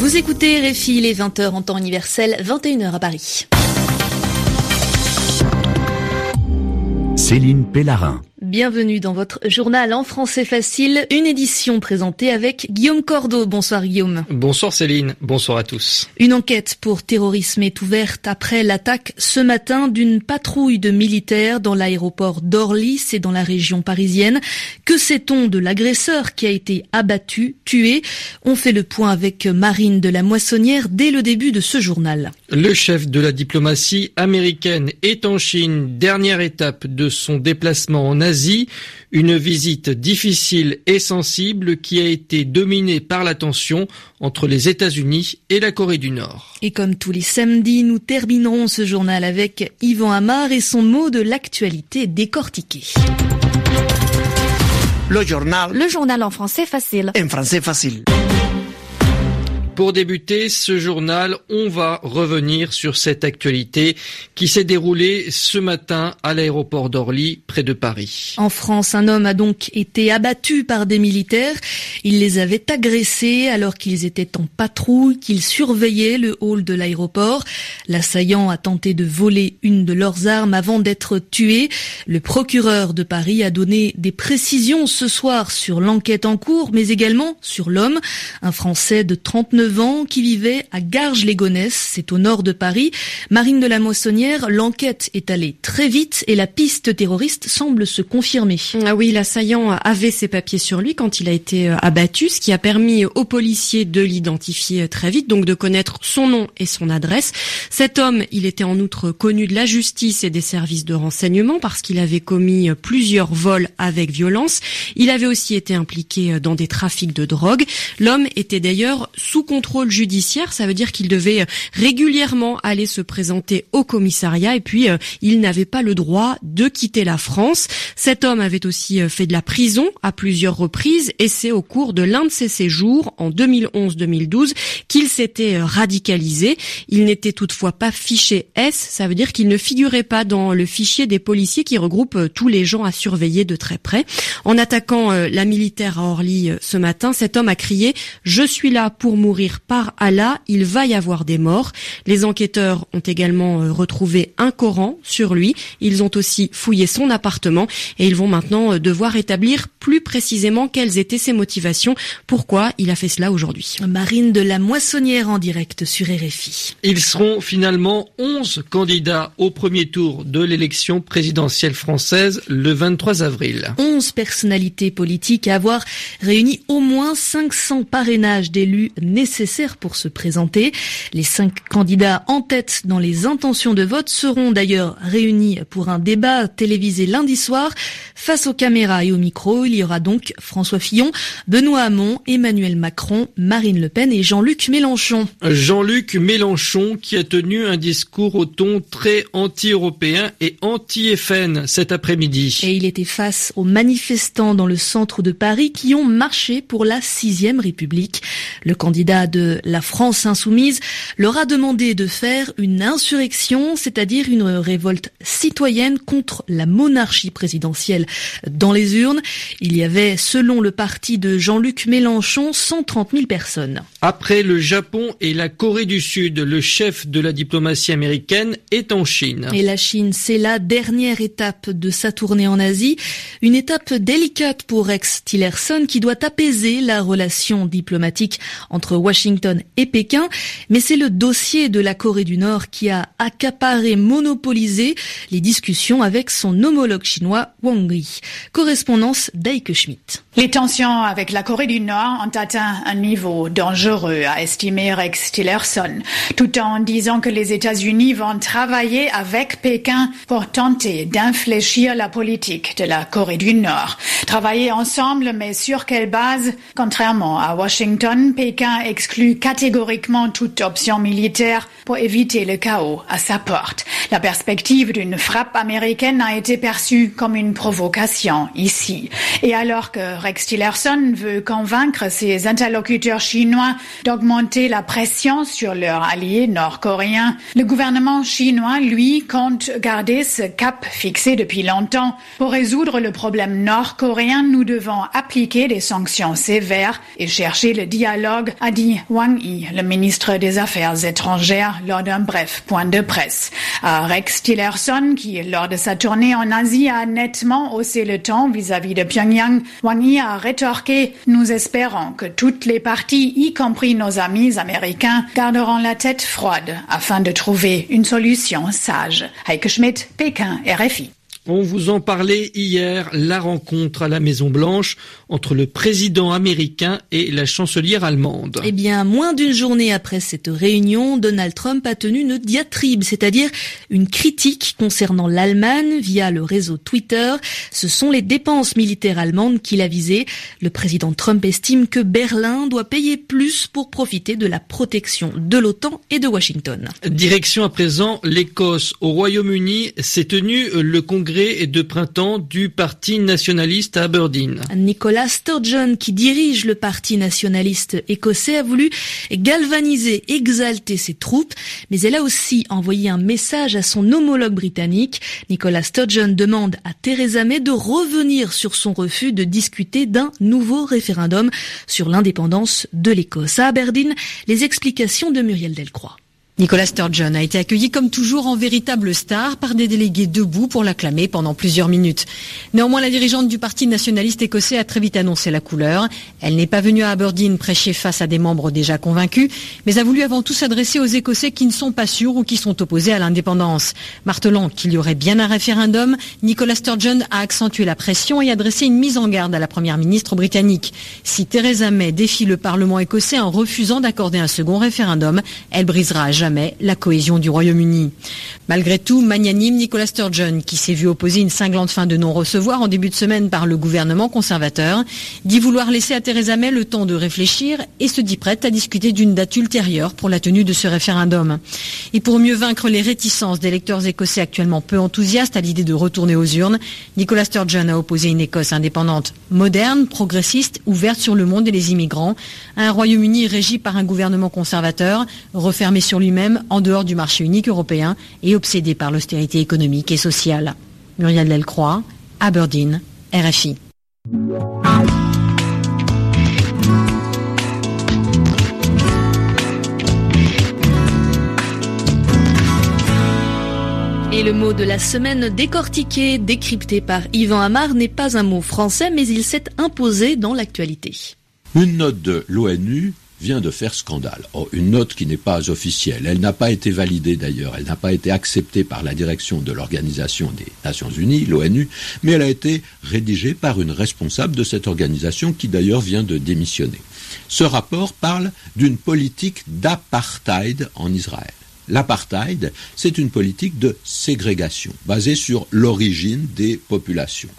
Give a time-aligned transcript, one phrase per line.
[0.00, 3.46] Vous écoutez Réfi, les 20h en temps universel, 21h à Paris.
[7.30, 8.22] Céline Pellarin.
[8.42, 13.46] Bienvenue dans votre journal en français facile, une édition présentée avec Guillaume Cordeau.
[13.46, 14.24] Bonsoir Guillaume.
[14.30, 16.08] Bonsoir Céline, bonsoir à tous.
[16.18, 21.76] Une enquête pour terrorisme est ouverte après l'attaque ce matin d'une patrouille de militaires dans
[21.76, 24.40] l'aéroport d'Orly, c'est dans la région parisienne.
[24.84, 28.02] Que sait-on de l'agresseur qui a été abattu, tué?
[28.44, 32.32] On fait le point avec Marine de la Moissonnière dès le début de ce journal.
[32.52, 38.20] Le chef de la diplomatie américaine est en Chine, dernière étape de son déplacement en
[38.20, 38.68] Asie
[39.12, 43.86] une visite difficile et sensible qui a été dominée par la tension
[44.18, 46.56] entre les États-Unis et la Corée du Nord.
[46.60, 51.10] Et comme tous les samedis, nous terminerons ce journal avec Yvan Amar et son mot
[51.10, 52.82] de l'actualité décortiqué.
[55.08, 55.72] Le journal.
[55.72, 57.12] Le journal en français facile.
[57.16, 58.04] En français facile.
[59.80, 63.96] Pour débuter ce journal, on va revenir sur cette actualité
[64.34, 68.34] qui s'est déroulée ce matin à l'aéroport d'Orly, près de Paris.
[68.36, 71.56] En France, un homme a donc été abattu par des militaires.
[72.04, 77.44] Il les avait agressés alors qu'ils étaient en patrouille, qu'ils surveillaient le hall de l'aéroport.
[77.88, 81.70] L'assaillant a tenté de voler une de leurs armes avant d'être tué.
[82.06, 86.88] Le procureur de Paris a donné des précisions ce soir sur l'enquête en cours, mais
[86.88, 87.98] également sur l'homme,
[88.42, 89.69] un Français de 39
[90.08, 92.90] qui vivait à Garges-les-Gonesse, c'est au nord de Paris.
[93.30, 98.02] Marine de la Moissonnière, l'enquête est allée très vite et la piste terroriste semble se
[98.02, 98.56] confirmer.
[98.84, 102.40] Ah oui, l'assaillant avait ses papiers sur lui quand il a été euh, abattu, ce
[102.40, 106.66] qui a permis aux policiers de l'identifier très vite, donc de connaître son nom et
[106.66, 107.32] son adresse.
[107.70, 111.60] Cet homme, il était en outre connu de la justice et des services de renseignement
[111.60, 114.60] parce qu'il avait commis plusieurs vols avec violence.
[114.96, 117.64] Il avait aussi été impliqué dans des trafics de drogue.
[118.00, 123.00] L'homme était d'ailleurs sous contrôle judiciaire, ça veut dire qu'il devait euh, régulièrement aller se
[123.00, 127.66] présenter au commissariat et puis euh, il n'avait pas le droit de quitter la France.
[127.96, 131.62] Cet homme avait aussi euh, fait de la prison à plusieurs reprises et c'est au
[131.62, 134.52] cours de l'un de ses séjours en 2011-2012
[134.86, 136.56] qu'il s'était radicalisé.
[136.86, 140.64] Il n'était toutefois pas fiché S, ça veut dire qu'il ne figurait pas dans le
[140.64, 144.04] fichier des policiers qui regroupe tous les gens à surveiller de très près.
[144.44, 147.90] En attaquant la militaire à Orly ce matin, cet homme a crié⁇
[148.22, 151.72] Je suis là pour mourir par Allah, il va y avoir des morts.
[152.06, 155.54] Les enquêteurs ont également euh, retrouvé un Coran sur lui.
[155.80, 157.66] Ils ont aussi fouillé son appartement
[157.98, 161.94] et ils vont maintenant euh, devoir établir plus précisément quelles étaient ses motivations,
[162.26, 163.76] pourquoi il a fait cela aujourd'hui.
[163.86, 166.76] Marine de la Moissonnière en direct sur RFI.
[166.82, 173.74] Ils seront finalement 11 candidats au premier tour de l'élection présidentielle française le 23 avril.
[173.78, 175.84] 11 personnalités politiques à avoir
[176.20, 180.72] réuni au moins 500 parrainages d'élus nécessaires nécessaires pour se présenter.
[181.12, 186.00] Les cinq candidats en tête dans les intentions de vote seront d'ailleurs réunis pour un
[186.00, 187.70] débat télévisé lundi soir.
[188.16, 191.12] Face aux caméras et aux micros, il y aura donc François Fillon,
[191.46, 195.28] Benoît Hamon, Emmanuel Macron, Marine Le Pen et Jean-Luc Mélenchon.
[195.48, 202.58] Jean-Luc Mélenchon qui a tenu un discours au ton très anti-européen et anti-FN cet après-midi.
[202.64, 206.84] Et il était face aux manifestants dans le centre de Paris qui ont marché pour
[206.84, 208.22] la sixième République.
[208.64, 210.80] Le candidat de la France insoumise
[211.16, 218.06] leur a demandé de faire une insurrection, c'est-à-dire une révolte citoyenne contre la monarchie présidentielle
[218.48, 219.20] dans les urnes.
[219.60, 223.82] Il y avait, selon le parti de Jean-Luc Mélenchon, 130 000 personnes.
[224.02, 228.92] Après le Japon et la Corée du Sud, le chef de la diplomatie américaine est
[228.92, 229.48] en Chine.
[229.52, 232.96] Et la Chine, c'est la dernière étape de sa tournée en Asie,
[233.42, 239.09] une étape délicate pour Rex Tillerson qui doit apaiser la relation diplomatique entre Washington
[239.76, 240.28] et Pékin,
[240.68, 244.94] mais c'est le dossier de la Corée du Nord qui a accaparé, monopolisé
[245.30, 248.20] les discussions avec son homologue chinois Wang Yi.
[248.52, 250.22] Correspondance d'Aike Schmidt.
[250.36, 255.32] Les tensions avec la Corée du Nord ont atteint un niveau dangereux, a estimé Rex
[255.32, 255.98] Tillerson,
[256.36, 262.76] tout en disant que les États-Unis vont travailler avec Pékin pour tenter d'infléchir la politique
[262.78, 263.98] de la Corée du Nord.
[264.26, 266.52] Travailler ensemble, mais sur quelle base?
[266.76, 273.40] Contrairement à Washington, Pékin exclut catégoriquement toute option militaire pour éviter le chaos à sa
[273.40, 273.84] porte.
[274.12, 279.10] La perspective d'une frappe américaine a été perçue comme une provocation ici.
[279.42, 286.04] Et alors que Rex Tillerson veut convaincre ses interlocuteurs chinois d'augmenter la pression sur leurs
[286.04, 292.16] alliés nord-coréens, le gouvernement chinois, lui, compte garder ce cap fixé depuis longtemps.
[292.38, 298.54] Pour résoudre le problème nord-coréen, nous devons appliquer des sanctions sévères et chercher le dialogue,
[298.60, 303.50] a dit Wang Yi, le ministre des Affaires étrangères, lors d'un bref point de presse.
[303.82, 308.50] À Rex Tillerson, qui, lors de sa tournée en Asie, a nettement haussé le ton
[308.50, 313.94] vis-à-vis de Pyongyang, Wang Yi a rétorqué Nous espérons que toutes les parties, y compris
[313.94, 319.28] nos amis américains, garderont la tête froide afin de trouver une solution sage.
[319.48, 321.10] Heike Schmidt, Pékin, RFI.
[321.52, 324.96] On vous en parlait hier, la rencontre à la Maison Blanche
[325.28, 328.60] entre le président américain et la chancelière allemande.
[328.64, 333.50] Eh bien, moins d'une journée après cette réunion, Donald Trump a tenu une diatribe, c'est-à-dire
[333.90, 337.34] une critique concernant l'Allemagne via le réseau Twitter.
[337.72, 340.26] Ce sont les dépenses militaires allemandes qu'il a visées.
[340.60, 345.58] Le président Trump estime que Berlin doit payer plus pour profiter de la protection de
[345.58, 346.88] l'OTAN et de Washington.
[347.08, 348.94] Direction à présent l'Écosse.
[349.00, 354.60] Au Royaume-Uni s'est tenu le congrès et de printemps du Parti nationaliste à Aberdeen.
[354.76, 358.90] Nicolas Sturgeon, qui dirige le Parti nationaliste écossais, a voulu
[359.32, 361.54] galvaniser, exalter ses troupes,
[361.90, 365.20] mais elle a aussi envoyé un message à son homologue britannique.
[365.48, 370.84] Nicolas Sturgeon demande à Theresa May de revenir sur son refus de discuter d'un nouveau
[370.84, 371.50] référendum
[371.86, 373.58] sur l'indépendance de l'Écosse.
[373.58, 374.14] À Aberdeen,
[374.46, 376.16] les explications de Muriel Delcroix.
[376.60, 380.84] Nicolas Sturgeon a été accueilli comme toujours en véritable star par des délégués debout pour
[380.84, 382.26] l'acclamer pendant plusieurs minutes.
[382.74, 386.06] Néanmoins, la dirigeante du Parti nationaliste écossais a très vite annoncé la couleur.
[386.42, 389.50] Elle n'est pas venue à Aberdeen prêcher face à des membres déjà convaincus,
[389.86, 392.58] mais a voulu avant tout s'adresser aux Écossais qui ne sont pas sûrs ou qui
[392.58, 393.94] sont opposés à l'indépendance.
[394.26, 398.84] Martelant qu'il y aurait bien un référendum, Nicolas Sturgeon a accentué la pression et adressé
[398.84, 400.92] une mise en garde à la première ministre britannique.
[401.24, 405.40] Si Theresa May défie le Parlement écossais en refusant d'accorder un second référendum,
[405.70, 406.49] elle brisera jamais
[406.80, 408.10] la cohésion du Royaume-Uni.
[408.68, 412.88] Malgré tout, magnanime Nicolas Sturgeon, qui s'est vu opposer une cinglante fin de non-recevoir en
[412.88, 415.02] début de semaine par le gouvernement conservateur,
[415.44, 418.70] dit vouloir laisser à Theresa May le temps de réfléchir et se dit prête à
[418.70, 421.58] discuter d'une date ultérieure pour la tenue de ce référendum.
[422.12, 425.94] Et pour mieux vaincre les réticences des lecteurs écossais actuellement peu enthousiastes à l'idée de
[425.94, 426.78] retourner aux urnes,
[427.16, 431.92] Nicolas Sturgeon a opposé une Écosse indépendante, moderne, progressiste, ouverte sur le monde et les
[431.92, 432.36] immigrants,
[432.76, 437.14] à un Royaume-Uni régi par un gouvernement conservateur, refermé sur lui-même même en dehors du
[437.14, 440.74] marché unique européen et obsédé par l'austérité économique et sociale.
[441.18, 442.02] Muriel Delcroix,
[442.38, 443.00] Aberdeen,
[443.34, 443.76] RFI.
[454.32, 458.62] Et le mot de la semaine décortiqué, décrypté par Yvan Amar n'est pas un mot
[458.62, 461.12] français, mais il s'est imposé dans l'actualité.
[461.74, 464.46] Une note de l'ONU vient de faire scandale.
[464.52, 466.26] Oh, une note qui n'est pas officielle.
[466.26, 467.74] Elle n'a pas été validée d'ailleurs.
[467.76, 471.88] Elle n'a pas été acceptée par la direction de l'Organisation des Nations Unies, l'ONU,
[472.22, 476.38] mais elle a été rédigée par une responsable de cette organisation qui d'ailleurs vient de
[476.38, 477.00] démissionner.
[477.48, 481.52] Ce rapport parle d'une politique d'apartheid en Israël.
[481.90, 487.50] L'apartheid, c'est une politique de ségrégation basée sur l'origine des populations.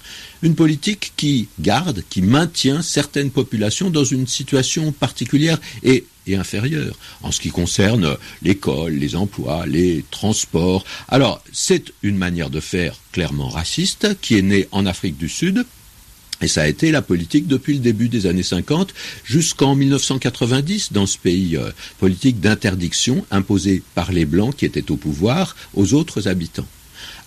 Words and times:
Une 0.42 0.56
politique 0.56 1.14
qui 1.18 1.50
garde, 1.60 2.04
qui 2.10 2.22
maintient 2.22 2.82
certaines 2.82 3.30
populations 3.30 3.90
dans 3.90 4.06
une 4.06 4.26
situation 4.26 4.92
particulière 4.92 5.60
et, 5.84 6.06
inférieure 6.34 6.98
en 7.24 7.32
ce 7.34 7.42
qui 7.42 7.50
concerne 7.50 8.16
l'école, 8.42 8.94
les 8.94 9.18
emplois, 9.18 9.66
les 9.66 10.06
transports. 10.12 10.86
Alors, 11.10 11.44
c'est 11.52 11.92
une 12.04 12.16
manière 12.16 12.50
de 12.50 12.62
faire 12.62 12.96
clairement 13.12 13.50
raciste 13.50 14.18
qui 14.22 14.38
est 14.38 14.42
née 14.42 14.70
en 14.72 14.86
Afrique 14.86 15.18
du 15.18 15.28
Sud 15.28 15.66
et 16.42 16.48
ça 16.48 16.64
a 16.64 16.68
été 16.68 16.92
la 16.92 17.02
politique 17.02 17.48
depuis 17.48 17.74
le 17.74 17.80
début 17.80 18.10
des 18.10 18.26
années 18.26 18.44
50 18.44 18.94
jusqu'en 19.24 19.76
1990 19.76 20.94
dans 20.94 21.06
ce 21.06 21.18
pays, 21.18 21.58
euh, 21.58 21.72
politique 22.00 22.40
d'interdiction 22.40 23.26
imposée 23.32 23.84
par 23.96 24.12
les 24.12 24.26
Blancs 24.26 24.56
qui 24.56 24.66
étaient 24.66 24.92
au 24.92 24.98
pouvoir 24.98 25.56
aux 25.74 25.94
autres 25.94 26.28
habitants. 26.28 26.68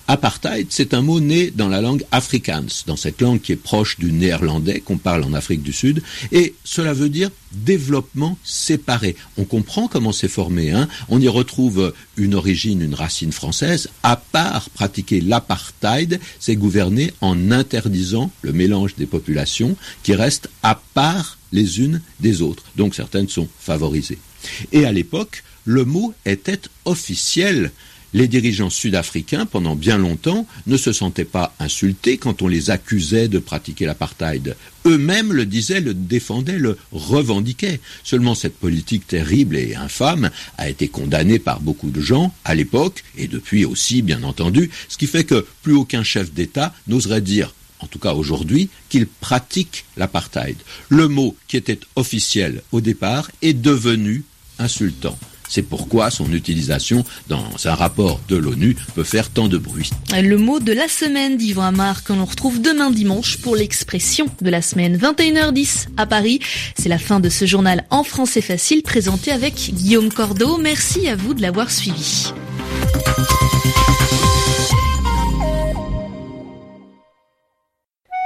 Apartheid, 0.06 0.66
c'est 0.68 0.92
un 0.92 1.00
mot 1.00 1.18
né 1.18 1.50
dans 1.50 1.68
la 1.68 1.80
langue 1.80 2.04
afrikaans, 2.12 2.84
dans 2.86 2.96
cette 2.96 3.22
langue 3.22 3.40
qui 3.40 3.52
est 3.52 3.56
proche 3.56 3.98
du 3.98 4.12
néerlandais 4.12 4.80
qu'on 4.80 4.98
parle 4.98 5.24
en 5.24 5.32
Afrique 5.32 5.62
du 5.62 5.72
Sud, 5.72 6.02
et 6.30 6.54
cela 6.62 6.92
veut 6.92 7.08
dire 7.08 7.30
développement 7.52 8.36
séparé. 8.44 9.16
On 9.38 9.44
comprend 9.44 9.88
comment 9.88 10.12
c'est 10.12 10.28
formé, 10.28 10.72
hein 10.72 10.88
on 11.08 11.20
y 11.20 11.28
retrouve 11.28 11.94
une 12.18 12.34
origine, 12.34 12.82
une 12.82 12.94
racine 12.94 13.32
française, 13.32 13.88
à 14.02 14.16
part 14.16 14.68
pratiquer 14.70 15.22
l'apartheid, 15.22 16.20
c'est 16.38 16.56
gouverner 16.56 17.12
en 17.22 17.50
interdisant 17.50 18.30
le 18.42 18.52
mélange 18.52 18.96
des 18.96 19.06
populations 19.06 19.74
qui 20.02 20.14
restent 20.14 20.50
à 20.62 20.80
part 20.92 21.38
les 21.52 21.80
unes 21.80 22.02
des 22.20 22.42
autres, 22.42 22.64
donc 22.76 22.94
certaines 22.94 23.28
sont 23.28 23.48
favorisées. 23.58 24.18
Et 24.72 24.84
à 24.84 24.92
l'époque, 24.92 25.44
le 25.64 25.86
mot 25.86 26.12
était 26.26 26.60
officiel 26.84 27.72
les 28.14 28.28
dirigeants 28.28 28.70
sud-africains, 28.70 29.44
pendant 29.44 29.74
bien 29.74 29.98
longtemps, 29.98 30.46
ne 30.66 30.76
se 30.76 30.92
sentaient 30.92 31.24
pas 31.24 31.54
insultés 31.58 32.16
quand 32.16 32.40
on 32.40 32.48
les 32.48 32.70
accusait 32.70 33.28
de 33.28 33.38
pratiquer 33.38 33.84
l'apartheid. 33.84 34.56
Eux-mêmes 34.86 35.32
le 35.32 35.44
disaient, 35.44 35.80
le 35.80 35.92
défendaient, 35.92 36.58
le 36.58 36.78
revendiquaient. 36.92 37.80
Seulement 38.04 38.34
cette 38.34 38.56
politique 38.56 39.06
terrible 39.06 39.56
et 39.56 39.74
infâme 39.74 40.30
a 40.56 40.70
été 40.70 40.88
condamnée 40.88 41.38
par 41.38 41.60
beaucoup 41.60 41.90
de 41.90 42.00
gens 42.00 42.32
à 42.44 42.54
l'époque, 42.54 43.02
et 43.18 43.26
depuis 43.26 43.64
aussi, 43.64 44.00
bien 44.00 44.22
entendu, 44.22 44.70
ce 44.88 44.96
qui 44.96 45.06
fait 45.06 45.24
que 45.24 45.44
plus 45.62 45.74
aucun 45.74 46.04
chef 46.04 46.32
d'État 46.32 46.72
n'oserait 46.86 47.20
dire 47.20 47.52
en 47.80 47.86
tout 47.86 47.98
cas 47.98 48.14
aujourd'hui, 48.14 48.70
qu'il 48.88 49.06
pratique 49.06 49.84
l'apartheid. 49.98 50.56
Le 50.88 51.06
mot 51.06 51.36
qui 51.48 51.58
était 51.58 51.80
officiel 51.96 52.62
au 52.72 52.80
départ 52.80 53.30
est 53.42 53.52
devenu 53.52 54.24
insultant. 54.58 55.18
C'est 55.48 55.62
pourquoi 55.62 56.10
son 56.10 56.32
utilisation 56.32 57.04
dans 57.28 57.44
un 57.64 57.74
rapport 57.74 58.20
de 58.28 58.36
l'ONU 58.36 58.76
peut 58.94 59.04
faire 59.04 59.30
tant 59.30 59.48
de 59.48 59.58
bruit. 59.58 59.90
Le 60.12 60.36
mot 60.36 60.60
de 60.60 60.72
la 60.72 60.88
semaine 60.88 61.36
d'Yvan 61.36 61.64
Amar 61.64 62.04
que 62.04 62.12
l'on 62.12 62.24
retrouve 62.24 62.60
demain 62.60 62.90
dimanche 62.90 63.38
pour 63.38 63.56
l'expression 63.56 64.26
de 64.40 64.50
la 64.50 64.62
semaine 64.62 64.96
21h10 64.96 65.88
à 65.96 66.06
Paris. 66.06 66.40
C'est 66.76 66.88
la 66.88 66.98
fin 66.98 67.20
de 67.20 67.28
ce 67.28 67.44
journal 67.46 67.84
en 67.90 68.04
français 68.04 68.40
facile 68.40 68.82
présenté 68.82 69.30
avec 69.30 69.54
Guillaume 69.74 70.12
Cordeau. 70.12 70.58
Merci 70.58 71.08
à 71.08 71.16
vous 71.16 71.34
de 71.34 71.42
l'avoir 71.42 71.70
suivi. 71.70 72.32